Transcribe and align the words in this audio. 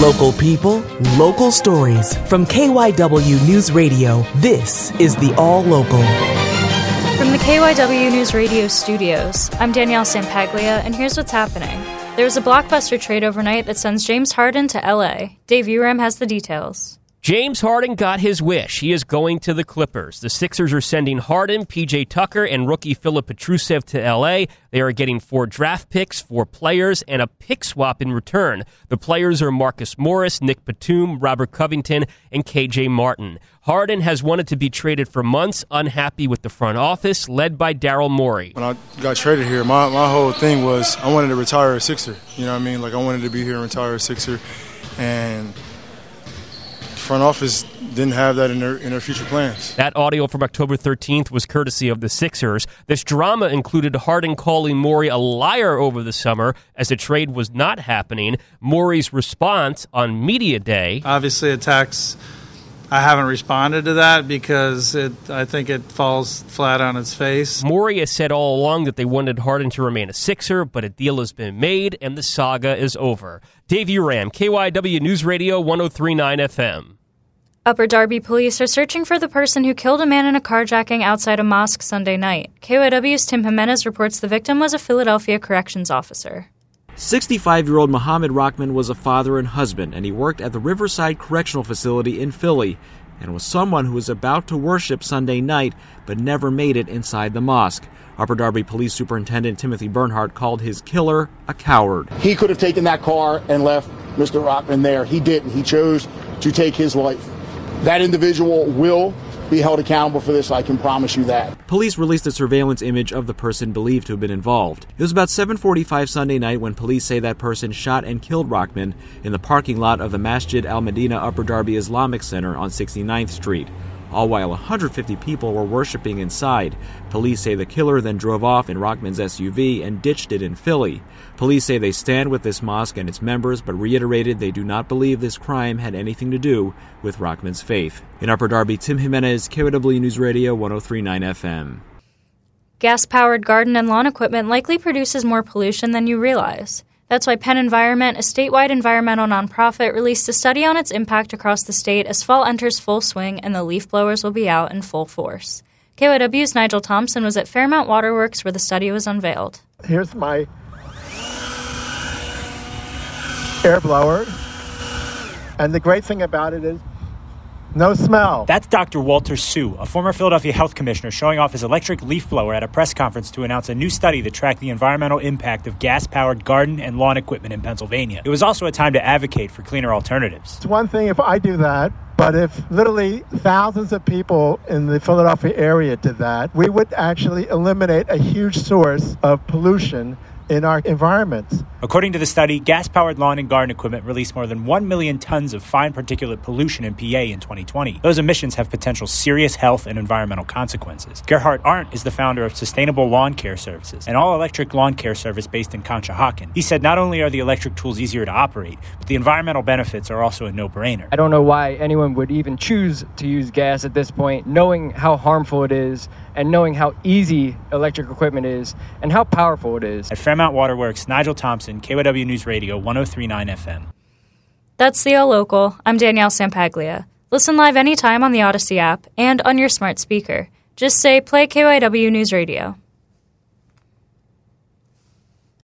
Local 0.00 0.32
people, 0.32 0.78
local 1.18 1.50
stories. 1.50 2.16
From 2.26 2.46
KYW 2.46 3.46
News 3.46 3.70
Radio, 3.70 4.24
this 4.36 4.90
is 4.98 5.14
the 5.16 5.34
All 5.34 5.62
Local. 5.62 6.02
From 7.18 7.32
the 7.32 7.40
KYW 7.44 8.10
News 8.10 8.32
Radio 8.32 8.66
studios, 8.66 9.50
I'm 9.60 9.72
Danielle 9.72 10.06
Sampaglia, 10.06 10.80
and 10.86 10.94
here's 10.94 11.18
what's 11.18 11.32
happening. 11.32 11.78
There's 12.16 12.38
a 12.38 12.40
blockbuster 12.40 12.98
trade 12.98 13.24
overnight 13.24 13.66
that 13.66 13.76
sends 13.76 14.06
James 14.06 14.32
Harden 14.32 14.68
to 14.68 14.78
LA. 14.78 15.36
Dave 15.46 15.66
Uram 15.66 16.00
has 16.00 16.16
the 16.16 16.26
details. 16.26 16.99
James 17.22 17.60
Harden 17.60 17.96
got 17.96 18.20
his 18.20 18.40
wish. 18.40 18.80
He 18.80 18.92
is 18.92 19.04
going 19.04 19.40
to 19.40 19.52
the 19.52 19.62
Clippers. 19.62 20.20
The 20.20 20.30
Sixers 20.30 20.72
are 20.72 20.80
sending 20.80 21.18
Harden, 21.18 21.66
PJ 21.66 22.08
Tucker, 22.08 22.44
and 22.44 22.66
rookie 22.66 22.94
Filip 22.94 23.26
Petrusev 23.26 23.84
to 23.84 24.00
LA. 24.00 24.46
They 24.70 24.80
are 24.80 24.90
getting 24.92 25.20
four 25.20 25.46
draft 25.46 25.90
picks, 25.90 26.22
four 26.22 26.46
players, 26.46 27.02
and 27.02 27.20
a 27.20 27.26
pick 27.26 27.62
swap 27.62 28.00
in 28.00 28.10
return. 28.10 28.64
The 28.88 28.96
players 28.96 29.42
are 29.42 29.52
Marcus 29.52 29.98
Morris, 29.98 30.40
Nick 30.40 30.64
Batum, 30.64 31.18
Robert 31.18 31.50
Covington, 31.50 32.06
and 32.32 32.46
KJ 32.46 32.88
Martin. 32.88 33.38
Harden 33.64 34.00
has 34.00 34.22
wanted 34.22 34.48
to 34.48 34.56
be 34.56 34.70
traded 34.70 35.06
for 35.06 35.22
months, 35.22 35.62
unhappy 35.70 36.26
with 36.26 36.40
the 36.40 36.48
front 36.48 36.78
office, 36.78 37.28
led 37.28 37.58
by 37.58 37.74
Daryl 37.74 38.08
Morey. 38.08 38.52
When 38.54 38.64
I 38.64 38.74
got 39.02 39.16
traded 39.16 39.46
here, 39.46 39.62
my, 39.62 39.90
my 39.90 40.10
whole 40.10 40.32
thing 40.32 40.64
was 40.64 40.96
I 40.96 41.12
wanted 41.12 41.28
to 41.28 41.36
retire 41.36 41.74
a 41.74 41.80
Sixer. 41.82 42.16
You 42.36 42.46
know 42.46 42.54
what 42.54 42.62
I 42.62 42.64
mean? 42.64 42.80
Like 42.80 42.94
I 42.94 42.96
wanted 42.96 43.20
to 43.20 43.28
be 43.28 43.44
here 43.44 43.56
and 43.56 43.64
retire 43.64 43.96
a 43.96 44.00
Sixer. 44.00 44.40
And 44.96 45.52
front 47.10 47.24
office 47.24 47.64
didn't 47.94 48.12
have 48.12 48.36
that 48.36 48.52
in 48.52 48.60
their 48.60 48.76
in 48.76 48.90
their 48.90 49.00
future 49.00 49.24
plans. 49.24 49.74
That 49.74 49.96
audio 49.96 50.28
from 50.28 50.44
October 50.44 50.76
13th 50.76 51.32
was 51.32 51.44
courtesy 51.44 51.88
of 51.88 52.00
the 52.00 52.08
Sixers. 52.08 52.68
This 52.86 53.02
drama 53.02 53.48
included 53.48 53.96
Harden 53.96 54.36
calling 54.36 54.76
Morey 54.76 55.08
a 55.08 55.16
liar 55.16 55.76
over 55.76 56.04
the 56.04 56.12
summer 56.12 56.54
as 56.76 56.86
the 56.86 56.94
trade 56.94 57.32
was 57.32 57.50
not 57.50 57.80
happening. 57.80 58.36
Morey's 58.60 59.12
response 59.12 59.88
on 59.92 60.24
media 60.24 60.60
day 60.60 61.02
obviously 61.04 61.50
attacks 61.50 62.16
I 62.92 63.00
haven't 63.00 63.26
responded 63.26 63.86
to 63.86 63.94
that 63.94 64.28
because 64.28 64.94
it, 64.94 65.12
I 65.28 65.46
think 65.46 65.68
it 65.68 65.82
falls 65.82 66.42
flat 66.44 66.80
on 66.80 66.96
its 66.96 67.12
face. 67.12 67.64
Morey 67.64 67.98
has 67.98 68.12
said 68.12 68.30
all 68.30 68.60
along 68.60 68.84
that 68.84 68.94
they 68.94 69.04
wanted 69.04 69.40
Harden 69.40 69.70
to 69.70 69.82
remain 69.82 70.10
a 70.10 70.12
Sixer, 70.12 70.64
but 70.64 70.84
a 70.84 70.88
deal 70.88 71.18
has 71.18 71.32
been 71.32 71.58
made 71.58 71.98
and 72.00 72.16
the 72.16 72.22
saga 72.22 72.76
is 72.76 72.96
over. 73.00 73.42
Dave 73.66 73.88
Uram, 73.88 74.32
KYW 74.32 75.00
News 75.00 75.24
Radio 75.24 75.60
1039 75.60 76.38
FM. 76.38 76.99
Upper 77.66 77.86
Darby 77.86 78.20
police 78.20 78.58
are 78.62 78.66
searching 78.66 79.04
for 79.04 79.18
the 79.18 79.28
person 79.28 79.64
who 79.64 79.74
killed 79.74 80.00
a 80.00 80.06
man 80.06 80.24
in 80.24 80.34
a 80.34 80.40
carjacking 80.40 81.02
outside 81.02 81.38
a 81.38 81.44
mosque 81.44 81.82
Sunday 81.82 82.16
night. 82.16 82.50
KYW's 82.62 83.26
Tim 83.26 83.44
Jimenez 83.44 83.84
reports 83.84 84.18
the 84.18 84.28
victim 84.28 84.58
was 84.58 84.72
a 84.72 84.78
Philadelphia 84.78 85.38
corrections 85.38 85.90
officer. 85.90 86.48
65 86.96 87.68
year 87.68 87.76
old 87.76 87.90
Mohammad 87.90 88.32
Rahman 88.32 88.72
was 88.72 88.88
a 88.88 88.94
father 88.94 89.38
and 89.38 89.46
husband, 89.46 89.94
and 89.94 90.06
he 90.06 90.10
worked 90.10 90.40
at 90.40 90.54
the 90.54 90.58
Riverside 90.58 91.18
Correctional 91.18 91.62
Facility 91.62 92.22
in 92.22 92.30
Philly 92.30 92.78
and 93.20 93.34
was 93.34 93.42
someone 93.42 93.84
who 93.84 93.92
was 93.92 94.08
about 94.08 94.46
to 94.46 94.56
worship 94.56 95.04
Sunday 95.04 95.42
night 95.42 95.74
but 96.06 96.18
never 96.18 96.50
made 96.50 96.78
it 96.78 96.88
inside 96.88 97.34
the 97.34 97.42
mosque. 97.42 97.86
Upper 98.16 98.34
Darby 98.34 98.62
Police 98.62 98.94
Superintendent 98.94 99.58
Timothy 99.58 99.88
Bernhardt 99.88 100.32
called 100.32 100.62
his 100.62 100.80
killer 100.80 101.28
a 101.46 101.52
coward. 101.52 102.08
He 102.20 102.34
could 102.34 102.48
have 102.48 102.58
taken 102.58 102.84
that 102.84 103.02
car 103.02 103.42
and 103.50 103.62
left 103.64 103.90
Mr. 104.16 104.42
Rahman 104.42 104.80
there. 104.80 105.04
He 105.04 105.20
didn't. 105.20 105.50
He 105.50 105.62
chose 105.62 106.08
to 106.40 106.50
take 106.50 106.74
his 106.74 106.96
life. 106.96 107.29
That 107.82 108.02
individual 108.02 108.66
will 108.66 109.14
be 109.48 109.60
held 109.60 109.80
accountable 109.80 110.20
for 110.20 110.32
this, 110.32 110.50
I 110.50 110.62
can 110.62 110.76
promise 110.76 111.16
you 111.16 111.24
that. 111.24 111.66
Police 111.66 111.96
released 111.96 112.26
a 112.26 112.30
surveillance 112.30 112.82
image 112.82 113.10
of 113.10 113.26
the 113.26 113.34
person 113.34 113.72
believed 113.72 114.06
to 114.06 114.12
have 114.12 114.20
been 114.20 114.30
involved. 114.30 114.86
It 114.98 115.02
was 115.02 115.10
about 115.12 115.28
7:45 115.28 116.08
Sunday 116.08 116.38
night 116.38 116.60
when 116.60 116.74
police 116.74 117.04
say 117.04 117.20
that 117.20 117.38
person 117.38 117.72
shot 117.72 118.04
and 118.04 118.20
killed 118.20 118.50
Rahman 118.50 118.94
in 119.24 119.32
the 119.32 119.38
parking 119.38 119.78
lot 119.78 120.00
of 120.00 120.12
the 120.12 120.18
Masjid 120.18 120.64
Al 120.66 120.82
Medina 120.82 121.16
Upper 121.16 121.42
Darby 121.42 121.76
Islamic 121.76 122.22
Center 122.22 122.54
on 122.56 122.70
69th 122.70 123.30
Street 123.30 123.68
all 124.12 124.28
while 124.28 124.50
150 124.50 125.16
people 125.16 125.52
were 125.52 125.64
worshiping 125.64 126.18
inside. 126.18 126.76
Police 127.10 127.40
say 127.40 127.54
the 127.54 127.66
killer 127.66 128.00
then 128.00 128.16
drove 128.16 128.44
off 128.44 128.70
in 128.70 128.78
Rahman's 128.78 129.18
SUV 129.18 129.84
and 129.84 130.02
ditched 130.02 130.32
it 130.32 130.42
in 130.42 130.54
Philly. 130.54 131.02
Police 131.36 131.64
say 131.64 131.78
they 131.78 131.92
stand 131.92 132.30
with 132.30 132.42
this 132.42 132.62
mosque 132.62 132.96
and 132.96 133.08
its 133.08 133.22
members, 133.22 133.62
but 133.62 133.74
reiterated 133.74 134.38
they 134.38 134.50
do 134.50 134.64
not 134.64 134.88
believe 134.88 135.20
this 135.20 135.38
crime 135.38 135.78
had 135.78 135.94
anything 135.94 136.30
to 136.30 136.38
do 136.38 136.74
with 137.02 137.20
Rahman's 137.20 137.62
faith. 137.62 138.02
In 138.20 138.30
Upper 138.30 138.48
Darby, 138.48 138.76
Tim 138.76 138.98
Jimenez, 138.98 139.48
KYW 139.48 140.00
News 140.00 140.18
Radio 140.18 140.54
1039 140.54 141.22
FM. 141.22 141.80
Gas 142.78 143.04
powered 143.04 143.44
garden 143.44 143.76
and 143.76 143.88
lawn 143.88 144.06
equipment 144.06 144.48
likely 144.48 144.78
produces 144.78 145.24
more 145.24 145.42
pollution 145.42 145.90
than 145.90 146.06
you 146.06 146.18
realize. 146.18 146.82
That's 147.10 147.26
why 147.26 147.34
Penn 147.34 147.56
Environment, 147.56 148.16
a 148.16 148.20
statewide 148.20 148.70
environmental 148.70 149.26
nonprofit, 149.26 149.92
released 149.92 150.28
a 150.28 150.32
study 150.32 150.64
on 150.64 150.76
its 150.76 150.92
impact 150.92 151.32
across 151.32 151.64
the 151.64 151.72
state 151.72 152.06
as 152.06 152.22
fall 152.22 152.44
enters 152.44 152.78
full 152.78 153.00
swing 153.00 153.40
and 153.40 153.52
the 153.52 153.64
leaf 153.64 153.88
blowers 153.88 154.22
will 154.22 154.30
be 154.30 154.48
out 154.48 154.70
in 154.70 154.80
full 154.80 155.06
force. 155.06 155.64
KYW's 155.96 156.54
Nigel 156.54 156.80
Thompson 156.80 157.24
was 157.24 157.36
at 157.36 157.48
Fairmount 157.48 157.88
Waterworks 157.88 158.44
where 158.44 158.52
the 158.52 158.60
study 158.60 158.92
was 158.92 159.08
unveiled. 159.08 159.60
Here's 159.84 160.14
my 160.14 160.46
air 163.64 163.80
blower. 163.80 164.24
And 165.58 165.74
the 165.74 165.80
great 165.80 166.04
thing 166.04 166.22
about 166.22 166.54
it 166.54 166.62
is 166.62 166.78
no 167.74 167.94
smell. 167.94 168.44
That's 168.46 168.66
Dr. 168.66 169.00
Walter 169.00 169.36
Tsou, 169.36 169.74
a 169.78 169.86
former 169.86 170.12
Philadelphia 170.12 170.52
health 170.52 170.74
commissioner, 170.74 171.10
showing 171.10 171.38
off 171.38 171.52
his 171.52 171.62
electric 171.62 172.02
leaf 172.02 172.28
blower 172.28 172.54
at 172.54 172.62
a 172.62 172.68
press 172.68 172.94
conference 172.94 173.30
to 173.32 173.44
announce 173.44 173.68
a 173.68 173.74
new 173.74 173.90
study 173.90 174.20
that 174.22 174.34
tracked 174.34 174.60
the 174.60 174.70
environmental 174.70 175.18
impact 175.18 175.66
of 175.66 175.78
gas 175.78 176.06
powered 176.06 176.44
garden 176.44 176.80
and 176.80 176.98
lawn 176.98 177.16
equipment 177.16 177.52
in 177.52 177.60
Pennsylvania. 177.60 178.22
It 178.24 178.30
was 178.30 178.42
also 178.42 178.66
a 178.66 178.72
time 178.72 178.92
to 178.94 179.04
advocate 179.04 179.50
for 179.50 179.62
cleaner 179.62 179.92
alternatives. 179.92 180.56
It's 180.56 180.66
one 180.66 180.88
thing 180.88 181.08
if 181.08 181.20
I 181.20 181.38
do 181.38 181.56
that, 181.58 181.92
but 182.16 182.34
if 182.34 182.70
literally 182.70 183.24
thousands 183.36 183.92
of 183.92 184.04
people 184.04 184.60
in 184.68 184.86
the 184.86 185.00
Philadelphia 185.00 185.56
area 185.56 185.96
did 185.96 186.18
that, 186.18 186.54
we 186.54 186.68
would 186.68 186.92
actually 186.92 187.48
eliminate 187.48 188.06
a 188.08 188.18
huge 188.18 188.56
source 188.56 189.16
of 189.22 189.46
pollution 189.46 190.18
in 190.50 190.64
our 190.64 190.80
environments. 190.80 191.62
According 191.82 192.12
to 192.12 192.18
the 192.18 192.26
study, 192.26 192.60
gas 192.60 192.88
powered 192.88 193.18
lawn 193.18 193.38
and 193.38 193.48
garden 193.48 193.70
equipment 193.70 194.04
released 194.04 194.34
more 194.34 194.46
than 194.46 194.66
1 194.66 194.88
million 194.88 195.18
tons 195.18 195.54
of 195.54 195.62
fine 195.62 195.92
particulate 195.94 196.42
pollution 196.42 196.84
in 196.84 196.94
PA 196.94 197.20
in 197.20 197.40
2020. 197.40 198.00
Those 198.02 198.18
emissions 198.18 198.56
have 198.56 198.68
potential 198.68 199.06
serious 199.06 199.54
health 199.54 199.86
and 199.86 199.98
environmental 199.98 200.44
consequences. 200.44 201.22
Gerhard 201.26 201.62
Arndt 201.64 201.94
is 201.94 202.02
the 202.02 202.10
founder 202.10 202.44
of 202.44 202.54
Sustainable 202.54 203.08
Lawn 203.08 203.32
Care 203.32 203.56
Services, 203.56 204.08
an 204.08 204.16
all 204.16 204.34
electric 204.34 204.74
lawn 204.74 204.94
care 204.94 205.14
service 205.14 205.46
based 205.46 205.72
in 205.72 205.82
Conshohocken. 205.82 206.50
He 206.54 206.62
said 206.62 206.82
not 206.82 206.98
only 206.98 207.22
are 207.22 207.30
the 207.30 207.38
electric 207.38 207.76
tools 207.76 208.00
easier 208.00 208.24
to 208.24 208.30
operate, 208.30 208.78
but 208.98 209.06
the 209.06 209.14
environmental 209.14 209.62
benefits 209.62 210.10
are 210.10 210.22
also 210.22 210.46
a 210.46 210.52
no 210.52 210.68
brainer. 210.68 211.08
I 211.12 211.16
don't 211.16 211.30
know 211.30 211.42
why 211.42 211.74
anyone 211.74 212.14
would 212.14 212.30
even 212.30 212.56
choose 212.56 213.04
to 213.16 213.26
use 213.26 213.50
gas 213.50 213.84
at 213.84 213.94
this 213.94 214.10
point, 214.10 214.46
knowing 214.46 214.90
how 214.90 215.16
harmful 215.16 215.64
it 215.64 215.72
is 215.72 216.08
and 216.34 216.50
knowing 216.50 216.74
how 216.74 216.94
easy 217.04 217.56
electric 217.72 218.10
equipment 218.10 218.46
is 218.46 218.74
and 219.02 219.12
how 219.12 219.24
powerful 219.24 219.76
it 219.76 219.84
is. 219.84 220.10
At 220.10 220.18
Fairmount 220.18 220.54
Waterworks, 220.54 221.08
Nigel 221.08 221.34
Thompson, 221.34 221.80
KYW 221.80 222.26
News 222.26 222.46
Radio 222.46 222.78
1039 222.78 223.48
FM. 223.48 223.86
That's 224.76 225.04
the 225.04 225.14
All 225.16 225.28
Local. 225.28 225.76
I'm 225.84 225.98
Danielle 225.98 226.30
Sampaglia. 226.30 227.06
Listen 227.30 227.56
live 227.56 227.76
anytime 227.76 228.24
on 228.24 228.32
the 228.32 228.40
Audacy 228.40 228.78
app 228.78 229.06
and 229.16 229.42
on 229.42 229.58
your 229.58 229.68
smart 229.68 229.98
speaker. 229.98 230.48
Just 230.74 230.96
say 230.96 231.20
play 231.20 231.46
KYW 231.46 232.10
News 232.10 232.32
Radio. 232.32 232.76